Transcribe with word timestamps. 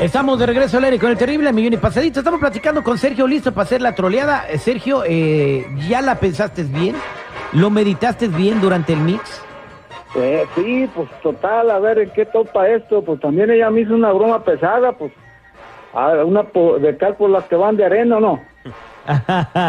Estamos 0.00 0.40
de 0.40 0.46
regreso 0.46 0.78
al 0.78 0.98
con 0.98 1.10
el 1.10 1.16
terrible 1.16 1.52
millón 1.52 1.74
y 1.74 1.76
pasadito. 1.76 2.18
Estamos 2.18 2.40
platicando 2.40 2.82
con 2.82 2.98
Sergio, 2.98 3.28
listo 3.28 3.52
para 3.52 3.62
hacer 3.62 3.80
la 3.80 3.94
troleada. 3.94 4.44
Eh, 4.48 4.58
Sergio, 4.58 5.04
eh, 5.06 5.64
¿ya 5.88 6.02
la 6.02 6.16
pensaste 6.16 6.64
bien? 6.64 6.96
¿Lo 7.52 7.70
meditaste 7.70 8.26
bien 8.26 8.60
durante 8.60 8.92
el 8.92 8.98
mix? 8.98 9.40
Eh, 10.16 10.46
sí, 10.56 10.90
pues 10.94 11.08
total, 11.22 11.70
a 11.70 11.78
ver 11.78 12.00
en 12.00 12.10
qué 12.10 12.26
topa 12.26 12.68
esto. 12.68 13.02
Pues 13.04 13.20
también 13.20 13.50
ella 13.50 13.70
me 13.70 13.82
hizo 13.82 13.94
una 13.94 14.12
broma 14.12 14.42
pesada, 14.42 14.92
pues 14.92 15.12
a 15.92 16.24
una 16.24 16.42
de 16.42 16.96
cal 16.96 17.14
por 17.14 17.30
las 17.30 17.44
que 17.44 17.54
van 17.54 17.76
de 17.76 17.84
arena, 17.84 18.16
¿o 18.16 18.20
no? 18.20 18.40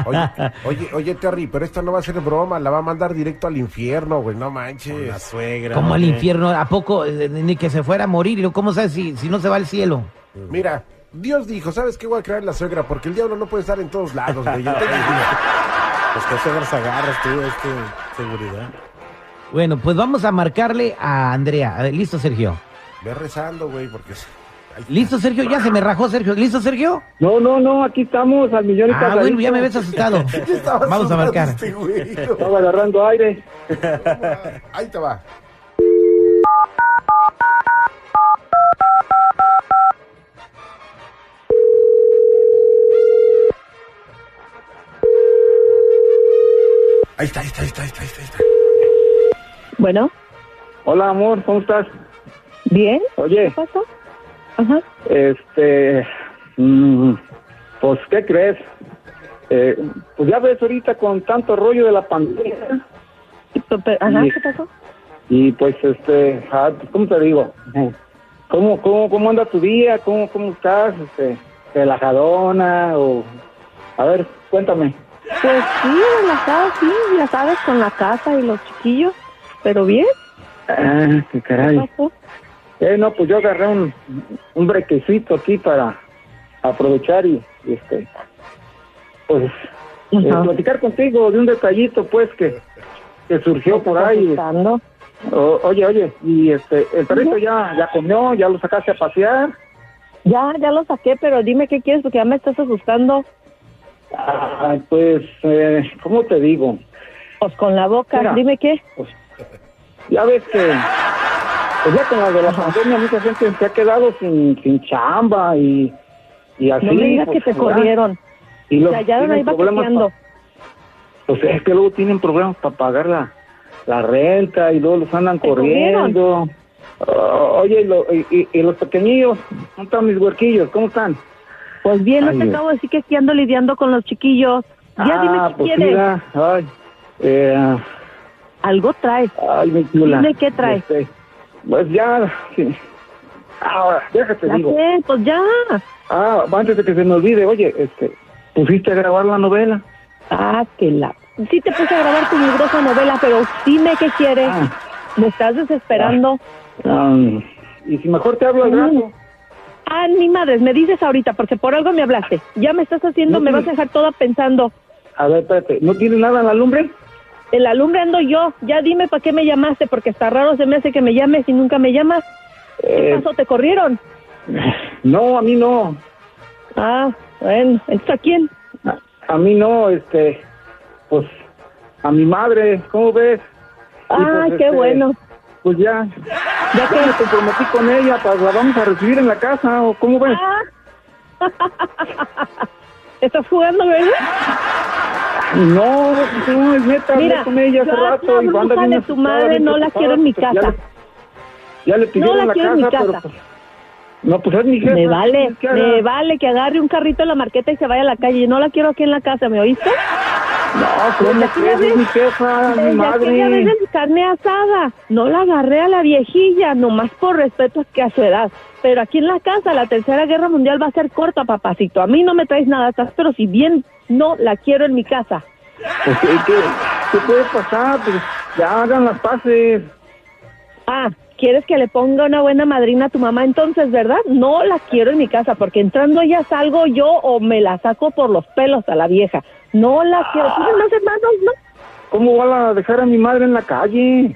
Oye, 0.05 0.31
oye, 0.65 0.89
oye, 0.93 1.15
Terry, 1.15 1.47
pero 1.47 1.65
esta 1.65 1.81
no 1.81 1.91
va 1.91 1.99
a 1.99 2.01
ser 2.01 2.19
broma, 2.21 2.59
la 2.59 2.69
va 2.69 2.79
a 2.79 2.81
mandar 2.81 3.13
directo 3.13 3.47
al 3.47 3.57
infierno, 3.57 4.21
güey, 4.21 4.35
no 4.35 4.51
manches. 4.51 5.07
La 5.07 5.19
suegra. 5.19 5.75
Como 5.75 5.93
al 5.93 6.03
infierno, 6.03 6.49
¿a 6.49 6.65
poco 6.65 7.05
eh, 7.05 7.29
ni 7.29 7.55
que 7.55 7.69
se 7.69 7.83
fuera 7.83 8.05
a 8.05 8.07
morir? 8.07 8.39
¿Y 8.39 8.41
luego 8.41 8.53
¿Cómo 8.53 8.73
sabes 8.73 8.93
si, 8.93 9.15
si 9.17 9.29
no 9.29 9.39
se 9.39 9.49
va 9.49 9.57
al 9.57 9.65
cielo? 9.65 10.03
Mira, 10.49 10.83
Dios 11.11 11.47
dijo, 11.47 11.71
¿sabes 11.71 11.97
qué 11.97 12.07
voy 12.07 12.19
a 12.19 12.23
crear 12.23 12.43
la 12.43 12.53
suegra? 12.53 12.83
Porque 12.83 13.09
el 13.09 13.15
diablo 13.15 13.35
no 13.35 13.45
puede 13.45 13.61
estar 13.61 13.79
en 13.79 13.89
todos 13.89 14.13
lados, 14.15 14.45
güey. 14.45 14.59
Entonces, 14.59 14.89
Pues 16.15 16.25
qué 16.27 16.37
suegras 16.37 16.73
agarras 16.73 17.21
tú, 17.23 17.41
este, 17.41 17.67
seguridad. 18.15 18.69
Bueno, 19.51 19.75
pues 19.75 19.97
vamos 19.97 20.23
a 20.23 20.31
marcarle 20.31 20.95
a 20.97 21.33
Andrea. 21.33 21.75
A 21.77 21.83
ver, 21.83 21.93
¿Listo, 21.93 22.17
Sergio? 22.17 22.57
ve 23.03 23.13
rezando, 23.13 23.69
güey, 23.69 23.87
porque... 23.89 24.13
¿Listo, 24.89 25.17
Sergio? 25.19 25.43
Ya 25.49 25.61
se 25.61 25.71
me 25.71 25.79
rajó, 25.79 26.09
Sergio. 26.09 26.33
¿Listo, 26.35 26.59
Sergio? 26.59 27.01
No, 27.19 27.39
no, 27.39 27.59
no, 27.59 27.83
aquí 27.83 28.01
estamos 28.01 28.51
al 28.53 28.65
millón 28.65 28.89
y 28.89 28.93
Ah, 28.93 28.99
pasadito. 28.99 29.21
bueno, 29.21 29.39
ya 29.39 29.51
me 29.51 29.61
ves 29.61 29.75
asustado. 29.75 30.25
¿qué 30.45 30.53
estaba 30.53 30.85
Vamos 30.85 31.11
a 31.11 31.17
marcar. 31.17 31.47
este? 31.49 31.69
Estaba 32.23 32.57
agarrando 32.59 33.07
aire. 33.07 33.43
Ahí 34.73 34.87
te 34.87 34.97
va. 34.97 35.21
Ahí 47.17 47.27
está, 47.27 47.39
ahí 47.39 47.47
está, 47.47 47.61
ahí 47.61 47.67
está, 47.67 47.81
ahí 47.81 47.87
está, 47.87 48.01
ahí 48.01 48.07
está, 48.07 48.19
ahí 48.19 48.25
está. 48.25 48.37
Bueno, 49.77 50.11
Hola, 50.87 51.09
amor, 51.09 51.43
¿cómo 51.45 51.59
estás? 51.61 51.87
bien, 52.65 53.01
Oye, 53.15 53.45
¿qué 53.45 53.51
pasó? 53.51 53.83
Ajá, 54.57 54.79
este... 55.09 56.07
mm, 56.57 57.13
pues, 57.81 57.99
¿qué 58.09 58.25
crees? 58.25 58.57
Eh, 59.49 59.77
pues 60.17 60.29
ya 60.29 60.39
ves 60.39 60.59
ahorita 60.61 60.95
con 60.95 61.21
tanto 61.21 61.55
rollo 61.55 61.85
de 61.85 61.91
la 61.91 62.01
pandemia 62.07 62.55
ajá. 63.99 64.23
¿qué 64.23 64.39
pasó? 64.41 64.67
y 65.29 65.51
pues, 65.51 65.75
este, 65.83 66.43
ah, 66.51 66.71
¿cómo 66.91 67.07
te 67.07 67.19
digo? 67.19 67.53
¿Cómo, 68.49 68.81
cómo, 68.81 69.09
cómo 69.09 69.29
anda 69.29 69.45
tu 69.45 69.59
día? 69.59 69.97
¿Cómo, 69.99 70.29
cómo 70.29 70.51
estás? 70.51 70.93
Este, 70.99 71.37
¿Relajadona 71.73 72.93
o...? 72.97 73.23
A 73.97 74.05
ver, 74.05 74.25
cuéntame. 74.49 74.93
Pues 75.41 75.63
sí, 75.81 76.01
relajado, 76.21 76.71
sí, 76.79 76.91
ya 77.17 77.27
sabes, 77.27 77.57
con 77.65 77.79
la 77.79 77.89
casa 77.91 78.39
y 78.39 78.43
los 78.43 78.63
chiquillos, 78.65 79.13
pero 79.63 79.85
bien, 79.85 80.05
Ah, 80.67 81.07
qué 81.31 81.39
¿qué 81.39 81.41
caray. 81.41 81.77
pasó? 81.77 82.11
Eh, 82.79 82.97
no, 82.97 83.13
pues 83.13 83.29
yo 83.29 83.37
agarré 83.37 83.67
un, 83.67 83.93
un 84.53 84.67
brequecito 84.67 85.35
aquí 85.35 85.57
para 85.57 86.01
aprovechar 86.61 87.25
y, 87.25 87.41
y, 87.63 87.73
este, 87.73 88.07
pues, 89.27 89.51
eh, 90.11 90.33
platicar 90.43 90.79
contigo 90.79 91.31
de 91.31 91.39
un 91.39 91.45
detallito, 91.45 92.07
pues, 92.07 92.29
que, 92.37 92.61
que 93.27 93.39
surgió 93.39 93.81
por 93.81 93.97
¿Estás 93.97 94.09
ahí. 94.09 94.35
O- 95.31 95.59
oye, 95.63 95.85
oye, 95.85 96.13
y 96.21 96.51
este, 96.51 96.87
el 96.97 97.07
perrito 97.07 97.37
ya, 97.37 97.73
ya 97.77 97.89
comió, 97.91 98.33
ya 98.33 98.49
lo 98.49 98.59
sacaste 98.59 98.91
a 98.91 98.95
pasear. 98.95 99.49
Ya, 100.25 100.53
ya 100.59 100.71
lo 100.71 100.83
saqué, 100.85 101.15
pero 101.17 101.41
dime 101.43 101.67
qué 101.67 101.81
quieres 101.81 102.03
porque 102.03 102.17
ya 102.17 102.25
me 102.25 102.35
estás 102.35 102.57
asustando. 102.59 103.25
Ay, 104.11 104.83
pues, 104.89 105.23
eh, 105.43 105.83
¿cómo 106.03 106.23
te 106.25 106.39
digo? 106.39 106.77
Pues 107.39 107.55
con 107.55 107.75
la 107.75 107.87
boca, 107.87 108.19
Mira. 108.19 108.33
dime 108.33 108.57
qué. 108.57 108.81
Pues, 108.95 109.09
ya 110.07 110.25
ves 110.25 110.43
que, 110.51 110.73
pues 111.85 111.95
ya 111.97 112.03
con 112.05 112.19
la 112.19 112.31
de 112.31 112.41
la 112.41 112.51
pandemia, 112.51 112.97
mucha 112.97 113.21
gente 113.21 113.53
se 113.59 113.65
ha 113.65 113.69
quedado 113.69 114.11
sin, 114.19 114.59
sin 114.63 114.81
chamba 114.85 115.55
y, 115.55 115.93
y 116.57 116.71
así. 116.71 116.83
no 116.83 116.93
me 116.95 117.03
digas 117.03 117.27
pues, 117.27 117.43
que 117.43 117.51
te 117.51 117.57
corrieron. 117.57 118.17
Y 118.71 118.77
O 118.77 118.79
luego 118.79 118.93
sea, 118.95 119.01
ya 119.03 119.15
no 119.19 119.25
tienen 119.25 119.39
iba 119.41 119.53
problemas 119.53 119.75
cojeando. 119.85 120.09
pa- 120.09 120.15
Pues 121.27 121.43
es 121.43 121.61
que 121.61 121.71
luego 121.73 121.91
tienen 121.91 122.19
problemas 122.19 122.55
para 122.55 122.75
pagar 122.75 123.05
la, 123.05 123.31
la 123.85 124.01
renta 124.01 124.73
y 124.73 124.79
luego 124.79 124.97
los 124.97 125.13
andan 125.13 125.37
¿Te 125.39 125.47
corriendo. 125.47 126.47
Ah, 127.07 127.59
oye, 127.61 127.81
y, 127.81 127.85
lo- 127.85 128.05
y- 128.11 128.47
y- 128.51 128.61
los 128.63 128.75
pequeñillos, 128.77 129.37
¿cómo 129.75 129.83
están 129.85 130.05
mis 130.07 130.17
huerquillos? 130.17 130.69
¿Cómo 130.71 130.87
están? 130.87 131.15
Pues 131.83 132.03
bien, 132.03 132.25
no 132.25 132.31
te 132.31 132.49
acabo 132.49 132.69
de 132.69 132.73
decir 132.75 132.89
que 132.89 132.97
aquí 132.97 133.15
ando 133.15 133.31
lidiando 133.31 133.75
con 133.75 133.91
los 133.91 134.03
chiquillos. 134.05 134.65
Ya 134.97 135.21
dime 135.21 135.37
ah, 135.39 135.47
qué 135.49 135.53
pues 135.55 135.67
quieres. 135.75 135.87
mira, 135.87 136.23
ay, 136.33 136.65
eh, 137.19 137.77
Algo 138.63 138.91
traes. 138.93 139.29
ay, 139.47 139.69
mi 139.69 139.85
chula. 139.91 140.17
Dime 140.17 140.33
qué 140.33 140.49
trae. 140.49 140.77
Este, 140.77 141.07
pues 141.69 141.89
ya, 141.89 142.31
sí. 142.55 142.75
ahora, 143.61 144.03
déjate 144.13 144.47
Ya 144.47 144.55
digo. 144.55 144.73
sé, 144.75 145.03
pues 145.05 145.23
ya. 145.23 145.41
Ah, 146.09 146.45
antes 146.51 146.77
de 146.77 146.83
que 146.83 146.93
se 146.93 147.03
me 147.03 147.15
olvide, 147.15 147.45
oye, 147.45 147.73
este, 147.77 148.11
pusiste 148.53 148.91
a 148.91 148.95
grabar 148.95 149.25
la 149.25 149.37
novela. 149.37 149.81
Ah, 150.29 150.63
que 150.77 150.91
la... 150.91 151.15
Sí 151.49 151.59
te 151.61 151.71
puse 151.71 151.93
a 151.93 151.99
grabar 151.99 152.29
tu 152.29 152.37
librosa 152.37 152.81
novela, 152.81 153.17
pero 153.19 153.41
dime 153.65 153.91
qué 153.99 154.09
quieres. 154.17 154.49
Ah. 154.49 154.69
Me 155.17 155.27
estás 155.27 155.55
desesperando. 155.55 156.39
Ah, 156.85 157.15
y 157.85 157.97
si 157.97 158.07
mejor 158.09 158.37
te 158.37 158.45
hablo 158.45 158.63
al 158.65 158.71
rato. 158.71 159.11
Ah, 159.87 160.07
ni 160.07 160.29
madres, 160.29 160.61
me 160.61 160.73
dices 160.73 161.01
ahorita, 161.01 161.33
porque 161.33 161.57
por 161.57 161.75
algo 161.75 161.91
me 161.93 162.01
hablaste. 162.01 162.41
Ya 162.55 162.73
me 162.73 162.83
estás 162.83 163.01
haciendo, 163.03 163.39
No 163.39 163.43
me 163.43 163.51
vas 163.51 163.67
a 163.67 163.71
dejar 163.71 163.89
toda 163.89 164.11
pensando. 164.11 164.71
A 165.17 165.27
ver, 165.27 165.39
espérate, 165.39 165.79
¿no 165.81 165.93
tiene 165.93 166.17
nada 166.17 166.39
en 166.39 166.47
la 166.47 166.53
lumbre? 166.53 166.89
El 167.51 167.67
alumbre 167.67 168.01
ando 168.01 168.19
yo. 168.19 168.53
Ya 168.61 168.81
dime 168.81 169.07
para 169.07 169.21
qué 169.21 169.31
me 169.31 169.45
llamaste, 169.45 169.87
porque 169.87 170.09
está 170.09 170.29
raro 170.29 170.55
se 170.57 170.65
me 170.65 170.77
hace 170.77 170.91
que 170.91 171.01
me 171.01 171.13
llames 171.13 171.47
y 171.47 171.53
nunca 171.53 171.77
me 171.79 171.91
llamas. 171.93 172.23
¿Qué 172.81 173.13
Eh, 173.13 173.15
pasó? 173.21 173.35
¿Te 173.35 173.45
corrieron? 173.45 173.99
no, 175.03 175.37
a 175.37 175.41
mí 175.41 175.55
no. 175.55 175.95
Ah, 176.75 177.09
bueno, 177.39 177.79
entonces 177.87 178.09
¿a 178.09 178.17
quién? 178.17 178.49
A, 178.85 178.97
a 179.33 179.37
mí 179.37 179.55
no, 179.55 179.89
este, 179.89 180.41
pues, 181.09 181.25
a 182.03 182.11
mi 182.11 182.25
madre, 182.25 182.81
¿cómo 182.91 183.13
ves? 183.13 183.39
Ah, 184.09 184.43
pues, 184.47 184.57
qué 184.57 184.65
este, 184.65 184.75
bueno. 184.75 185.11
Pues 185.63 185.77
ya, 185.79 186.05
Ya 186.75 186.89
ya 186.91 187.05
me 187.07 187.13
comprometí 187.13 187.63
con 187.71 187.89
ella, 187.89 188.19
pues 188.21 188.39
la 188.41 188.51
vamos 188.51 188.77
a 188.77 188.85
recibir 188.85 189.17
en 189.17 189.27
la 189.27 189.35
casa, 189.39 189.81
¿o 189.83 189.93
cómo 189.95 190.19
ves? 190.19 190.37
Ah. 190.39 190.61
¿Estás 193.21 193.47
jugando, 193.47 193.87
verdad? 193.87 194.07
No, 195.55 196.11
no, 196.47 196.75
es 196.75 196.81
neta, 196.85 197.13
hablé 197.13 197.25
Mira, 197.25 197.43
con 197.43 197.59
ella 197.59 197.81
hace 197.83 197.91
rato 197.91 198.41
y 198.41 198.45
la 198.47 198.61
anda 198.61 198.75
bruja 198.75 198.87
bien 198.87 198.99
de 198.99 199.01
tu 199.07 199.15
madre 199.15 199.59
no 199.59 199.77
la 199.77 199.87
preocupada, 199.87 199.99
quiero 199.99 200.13
en 200.15 200.23
mi 200.23 200.33
pues, 200.33 200.53
casa. 200.53 200.75
Ya 201.85 201.97
le 201.97 202.07
pidieron 202.07 202.37
la 202.37 202.45
la, 202.45 202.53
quiero 202.53 202.71
en 202.71 202.77
mi 202.77 202.83
casa, 202.83 203.19
pues, 203.21 203.33
no, 204.23 204.39
pues 204.39 204.57
es 204.57 204.65
mi 204.65 204.79
jefa. 204.79 204.95
Me 204.95 205.07
vale, 205.07 205.55
me 205.61 206.01
vale 206.01 206.37
que 206.39 206.47
agarre 206.47 206.79
un 206.81 206.87
carrito 206.87 207.21
en 207.21 207.29
la 207.29 207.35
marqueta 207.35 207.71
y 207.71 207.77
se 207.77 207.87
vaya 207.87 208.01
a 208.01 208.05
la 208.05 208.17
calle. 208.17 208.47
No 208.47 208.59
la 208.59 208.69
quiero 208.69 208.89
aquí 208.89 209.03
en 209.03 209.11
la 209.11 209.21
casa, 209.21 209.49
¿me 209.49 209.59
oíste? 209.59 209.89
No, 210.79 211.17
¿cómo 211.17 211.29
Desde 211.39 211.47
crees? 211.53 211.75
aquella 211.75 211.87
Es 211.87 211.95
mi 211.95 212.03
vez- 212.03 212.11
jefa, 212.11 212.61
mi 212.75 212.83
Desde 212.83 213.05
aquella 213.07 213.47
vez 213.49 213.49
madre. 213.49 213.65
de 213.65 213.81
mi 213.81 213.87
carne 213.91 214.25
asada. 214.25 214.91
No 215.09 215.25
la 215.29 215.41
agarré 215.41 215.81
a 215.81 215.87
la 215.87 216.01
viejilla, 216.01 216.73
nomás 216.75 217.09
por 217.19 217.37
respeto 217.37 217.85
que 217.93 218.01
a 218.01 218.09
su 218.09 218.21
edad. 218.21 218.51
Pero 218.81 219.01
aquí 219.01 219.17
en 219.19 219.27
la 219.27 219.39
casa 219.39 219.73
la 219.73 219.87
tercera 219.87 220.25
guerra 220.25 220.49
mundial 220.49 220.81
va 220.81 220.87
a 220.87 220.91
ser 220.91 221.09
corta, 221.11 221.43
papacito. 221.45 222.01
A 222.01 222.07
mí 222.07 222.23
no 222.23 222.33
me 222.33 222.45
traes 222.45 222.67
nada 222.67 222.87
atrás, 222.87 223.11
pero 223.15 223.31
si 223.33 223.47
bien 223.47 223.83
no 224.09 224.35
la 224.37 224.57
quiero 224.57 224.85
en 224.85 224.93
mi 224.93 225.03
casa. 225.03 225.43
Pues, 226.03 226.17
¿qué, 226.19 226.27
qué, 226.45 226.53
qué 227.11 227.17
puede 227.25 227.43
pasar? 227.45 227.99
Pues 228.03 228.15
ya 228.57 228.83
hagan 228.83 229.05
las 229.05 229.19
paces. 229.19 229.81
Ah, 230.87 231.09
¿quieres 231.37 231.65
que 231.65 231.77
le 231.77 231.87
ponga 231.87 232.25
una 232.25 232.41
buena 232.41 232.65
madrina 232.65 233.05
a 233.05 233.09
tu 233.09 233.19
mamá 233.19 233.43
entonces, 233.43 233.91
verdad? 233.91 234.17
No 234.27 234.63
la 234.63 234.79
quiero 234.79 235.11
en 235.11 235.17
mi 235.17 235.27
casa, 235.27 235.55
porque 235.55 235.79
entrando 235.79 236.21
ella 236.21 236.43
salgo 236.43 236.85
yo 236.87 237.07
o 237.07 237.39
me 237.39 237.61
la 237.61 237.77
saco 237.79 238.11
por 238.11 238.29
los 238.29 238.45
pelos 238.47 238.87
a 238.89 238.95
la 238.95 239.07
vieja. 239.07 239.43
No 239.73 240.03
la 240.03 240.29
quiero. 240.31 240.53
¿Tienes 240.55 240.77
más 240.77 240.91
hermanos, 240.91 241.31
no? 241.43 241.51
¿Cómo 242.09 242.37
van 242.37 242.51
a 242.51 242.73
dejar 242.73 243.01
a 243.01 243.05
mi 243.05 243.17
madre 243.17 243.45
en 243.45 243.53
la 243.53 243.61
calle? 243.61 244.35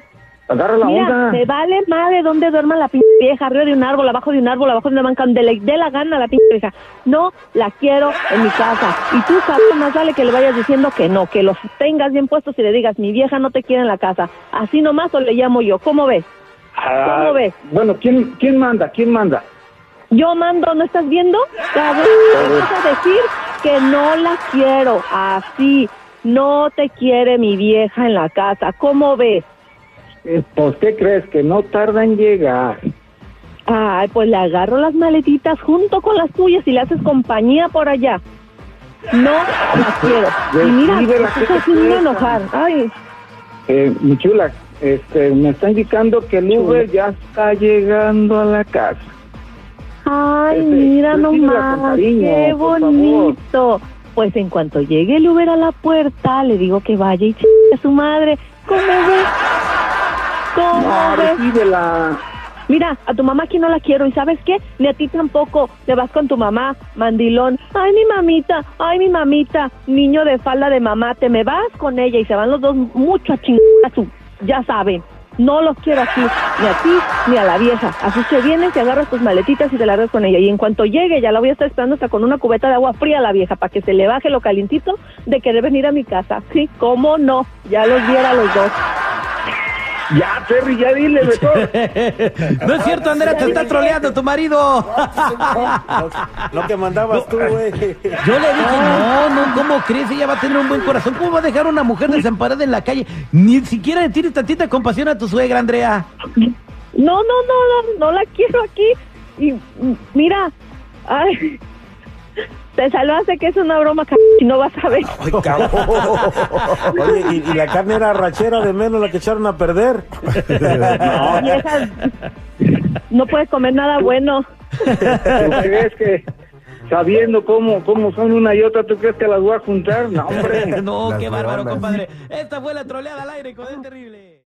Agarra 0.50 0.78
la 0.78 0.86
Mira, 0.88 1.04
onda. 1.04 1.32
me 1.32 1.46
vale 1.46 1.80
madre 1.88 2.24
dónde 2.24 2.50
duerma 2.50 2.76
la 2.76 2.88
pinche 2.88 3.06
vieja, 3.22 3.46
arriba 3.46 3.66
de 3.66 3.74
un 3.74 3.84
árbol, 3.84 4.10
abajo 4.10 4.32
de 4.32 4.40
un 4.40 4.48
árbol, 4.48 4.72
abajo 4.72 4.90
de 4.90 4.94
una 4.96 5.04
banca, 5.04 5.24
donde 5.24 5.44
le 5.44 5.60
dé 5.60 5.78
la 5.78 5.92
gana 5.92 6.16
a 6.16 6.20
la 6.20 6.28
pinche 6.28 6.44
vieja. 6.50 6.74
No 7.06 7.32
la 7.54 7.70
quiero 7.70 8.10
en 8.32 8.44
mi 8.44 8.50
casa. 8.50 8.96
Y 9.16 9.22
tú, 9.28 9.36
cabrón, 9.46 9.78
más 9.78 9.94
vale 9.94 10.14
que 10.14 10.26
le 10.26 10.32
vayas 10.32 10.56
diciendo 10.56 10.90
que 10.98 11.08
no, 11.08 11.28
que 11.28 11.44
los 11.44 11.56
tengas 11.78 12.12
bien 12.12 12.28
puestos 12.28 12.58
y 12.58 12.64
le 12.64 12.72
digas, 12.72 12.98
mi 12.98 13.12
vieja 13.12 13.38
no 13.38 13.52
te 13.52 13.62
quiere 13.62 13.84
en 13.84 13.88
la 13.88 14.00
casa. 14.00 14.28
Así 14.52 14.82
nomás 14.82 15.14
o 15.14 15.20
le 15.20 15.34
llamo 15.34 15.62
yo. 15.62 15.78
¿Cómo 15.78 16.08
ves? 16.08 16.26
Ah, 16.82 17.18
¿Cómo 17.20 17.34
ves? 17.34 17.54
Bueno, 17.72 17.96
¿quién, 18.00 18.36
¿quién 18.40 18.58
manda? 18.58 18.90
¿Quién 18.90 19.12
manda? 19.12 19.44
Yo 20.12 20.34
mando, 20.36 20.74
¿no 20.74 20.86
estás 20.86 21.08
viendo? 21.08 21.38
Me 21.76 21.82
vas 21.82 22.72
a 22.72 22.90
decir 22.90 23.20
que 23.62 23.80
no 23.82 24.16
la 24.16 24.38
quiero. 24.52 25.04
Así. 25.14 25.90
No 26.24 26.70
te 26.76 26.90
quiere 26.90 27.38
mi 27.38 27.56
vieja 27.56 28.06
en 28.06 28.14
la 28.16 28.28
casa. 28.30 28.74
¿Cómo 28.74 29.16
ves? 29.16 29.44
Eh, 30.26 30.42
¿Por 30.56 30.76
qué 30.78 30.96
crees 30.96 31.26
que 31.30 31.44
no 31.44 31.64
tarda 31.64 32.04
en 32.04 32.18
llegar? 32.18 32.80
Ay, 33.66 34.08
pues 34.10 34.28
le 34.28 34.36
agarro 34.36 34.78
las 34.78 34.94
maletitas 34.96 35.62
junto 35.62 36.02
con 36.02 36.16
las 36.18 36.30
tuyas 36.32 36.68
y 36.68 36.72
le 36.72 36.82
haces 36.82 37.02
compañía 37.04 37.70
por 37.70 37.88
allá. 37.88 38.20
No 39.14 39.32
la 39.32 39.98
quiero. 40.02 40.28
Y 40.68 40.72
mira, 40.72 40.96
Decídela, 40.96 41.28
me 41.28 41.34
¿qué 41.34 41.42
estás 41.44 41.58
haciendo 41.60 41.98
enojar. 42.00 42.42
Ay, 42.52 42.92
Eh, 43.68 43.94
mi 44.02 44.18
chula, 44.18 44.52
este, 44.82 45.32
me 45.32 45.50
está 45.50 45.70
indicando 45.70 46.26
que 46.28 46.38
el 46.40 46.58
Uber 46.58 46.90
ya 46.90 47.10
está 47.10 47.54
llegando 47.54 48.40
a 48.40 48.46
la 48.46 48.64
casa. 48.64 49.00
ay, 50.06 50.60
Este, 50.60 50.72
mira 50.72 51.18
nomás, 51.18 51.80
cariño, 51.80 52.28
qué 52.28 52.54
bonito. 52.54 53.82
Pues 54.16 54.36
en 54.36 54.50
cuanto 54.50 54.82
llegue 54.82 55.18
el 55.18 55.28
Uber 55.30 55.50
a 55.50 55.56
la 55.56 55.72
puerta, 55.72 56.44
le 56.44 56.58
digo 56.58 56.82
que 56.82 56.98
vaya 56.98 57.26
y 57.26 57.34
ch 57.34 57.46
a 57.74 57.78
su 57.78 57.92
madre. 57.92 58.38
¿Cómo 58.66 58.82
ves? 59.08 59.26
¿Cómo 60.56 60.82
No, 60.82 61.18
ves? 61.18 61.40
Mira, 62.68 62.98
a 63.08 63.14
tu 63.16 63.24
mamá 63.24 63.44
aquí 63.44 63.58
no 63.58 63.68
la 63.68 63.80
quiero 63.80 64.06
y 64.06 64.12
¿sabes 64.12 64.38
qué? 64.46 64.58
Ni 64.78 64.88
a 64.88 64.94
ti 64.94 65.08
tampoco. 65.08 65.70
Te 65.88 65.96
vas 65.96 66.12
con 66.12 66.28
tu 66.28 66.38
mamá, 66.38 66.76
mandilón. 66.96 67.58
Ay, 67.74 67.94
mi 67.94 68.06
mamita, 68.06 68.64
ay, 68.78 69.00
mi 69.00 69.10
mamita, 69.10 69.72
niño 69.88 70.24
de 70.24 70.38
falda 70.38 70.70
de 70.70 70.80
mamá, 70.80 71.16
te 71.16 71.30
me 71.30 71.44
vas 71.44 71.66
con 71.78 71.98
ella 71.98 72.20
y 72.20 72.26
se 72.26 72.36
van 72.36 72.52
los 72.52 72.62
dos 72.62 72.76
mucho 72.76 73.34
a 73.34 73.38
chingar 73.38 73.62
a 73.86 73.90
su... 73.96 74.06
Ya 74.42 74.64
saben, 74.64 75.04
no 75.38 75.62
los 75.62 75.78
quiero 75.78 76.02
aquí, 76.02 76.22
ni 76.22 76.68
a 76.68 76.74
ti 76.84 77.32
ni 77.32 77.38
a 77.38 77.46
la 77.46 77.58
vieja. 77.58 77.96
Así 78.02 78.22
que 78.30 78.42
vienes 78.42 78.76
y 78.76 78.80
agarras 78.80 79.10
tus 79.10 79.22
maletitas 79.22 79.72
y 79.72 79.78
te 79.78 79.86
largas 79.86 80.10
con 80.12 80.26
ella. 80.26 80.38
Y 80.38 80.50
en 80.50 80.58
cuanto 80.58 80.86
llegue, 80.86 81.22
ya 81.22 81.32
la 81.32 81.40
voy 81.40 81.50
a 81.50 81.54
estar 81.54 81.68
esperando 81.68 81.96
hasta 81.96 82.10
con 82.10 82.24
una 82.24 82.38
cubeta 82.38 82.68
de 82.68 82.76
agua 82.76 82.94
fría 82.94 83.20
a 83.20 83.22
la 83.22 83.32
vieja 83.32 83.56
para 83.56 83.70
que 83.70 83.82
se 83.82 83.94
le 83.94 84.08
baje 84.08 84.30
lo 84.30 84.42
calientito 84.42 85.00
de 85.26 85.40
querer 85.40 85.64
venir 85.64 85.88
a 85.88 85.92
mi 85.92 86.04
casa. 86.04 86.42
Sí, 86.52 86.70
cómo 86.78 87.18
no, 87.18 87.46
ya 87.70 87.86
los 87.86 88.06
viera 88.08 88.34
los 88.34 88.54
dos. 88.54 88.72
Ya, 90.18 90.44
Terry, 90.48 90.78
ya 90.78 90.94
dile, 90.94 91.24
mejor. 91.24 91.70
No 92.68 92.76
es 92.76 92.84
cierto, 92.84 93.12
Andrea, 93.12 93.38
te 93.38 93.46
está 93.46 93.68
troleando 93.68 94.14
tu 94.14 94.24
marido. 94.24 94.86
Lo 96.52 96.68
que 96.68 96.76
mandabas 96.76 97.28
tú, 97.28 97.38
güey. 97.38 97.72
Yo 97.72 98.40
le 98.40 98.54
dije, 98.54 98.78
no, 98.82 99.30
no, 99.30 99.56
¿cómo 99.56 99.82
crees? 99.82 100.10
Ella 100.12 100.28
va 100.28 100.34
a 100.34 100.40
tener 100.40 100.58
un 100.58 100.68
buen 100.68 100.82
corazón. 100.82 101.14
¿Cómo 101.16 101.32
va 101.32 101.40
a 101.40 101.44
dejar 101.44 101.68
a 101.68 101.70
una 101.70 101.84
mujer 101.84 102.10
desamparada 102.10 102.64
en 102.64 102.72
la 102.72 102.84
calle? 102.84 103.06
Ni 103.32 103.62
siquiera 103.62 104.02
le 104.02 104.10
tienes 104.10 104.34
tantita 104.34 104.68
compasión 104.68 105.08
a 105.08 105.18
tu 105.18 105.28
suegra, 105.28 105.60
Andrea. 105.60 106.06
No, 106.36 106.54
no, 106.94 107.22
no, 107.24 107.94
no, 107.94 108.00
no 108.00 108.12
la 108.12 108.24
quiero 108.36 108.64
aquí. 108.64 108.94
Y 109.38 109.54
mira, 110.14 110.52
ay, 111.08 111.60
te 112.80 112.90
salvaste 112.92 113.38
que 113.38 113.48
es 113.48 113.58
una 113.58 113.78
broma, 113.78 114.06
c 114.06 114.16
y 114.40 114.46
no 114.46 114.58
vas 114.58 114.72
a 114.82 114.88
ver. 114.88 115.02
Ay, 115.20 115.32
cabrón. 115.44 115.70
Oye, 116.98 117.26
¿y, 117.32 117.52
y 117.52 117.54
la 117.54 117.68
carne 117.68 117.96
era 117.96 118.14
rachera 118.14 118.62
de 118.62 118.72
menos 118.72 119.02
la 119.02 119.12
que 119.12 119.18
echaron 119.18 119.46
a 119.48 119.58
perder. 119.58 120.06
Vieja, 120.48 121.90
no 123.10 123.28
puedes 123.28 123.50
comer 123.50 123.74
nada 123.74 124.00
bueno. 124.00 124.46
¿Tú 124.72 124.86
crees 125.62 125.94
que 125.96 126.24
sabiendo 126.90 127.44
cómo, 127.44 127.84
cómo 127.84 128.14
son 128.14 128.32
una 128.32 128.56
y 128.56 128.62
otra, 128.62 128.86
tú 128.86 128.96
crees 128.96 129.18
que 129.18 129.28
las 129.28 129.42
voy 129.42 129.58
a 129.58 129.60
juntar? 129.60 130.10
No, 130.10 130.28
hombre. 130.28 130.82
No, 130.82 131.10
Las 131.10 131.20
qué 131.20 131.28
bárbaro, 131.28 131.66
compadre. 131.66 132.08
Esta 132.30 132.62
fue 132.62 132.74
la 132.74 132.86
troleada 132.86 133.24
al 133.24 133.30
aire 133.32 133.54
con 133.56 133.68
el 133.68 133.82
terrible. 133.82 134.29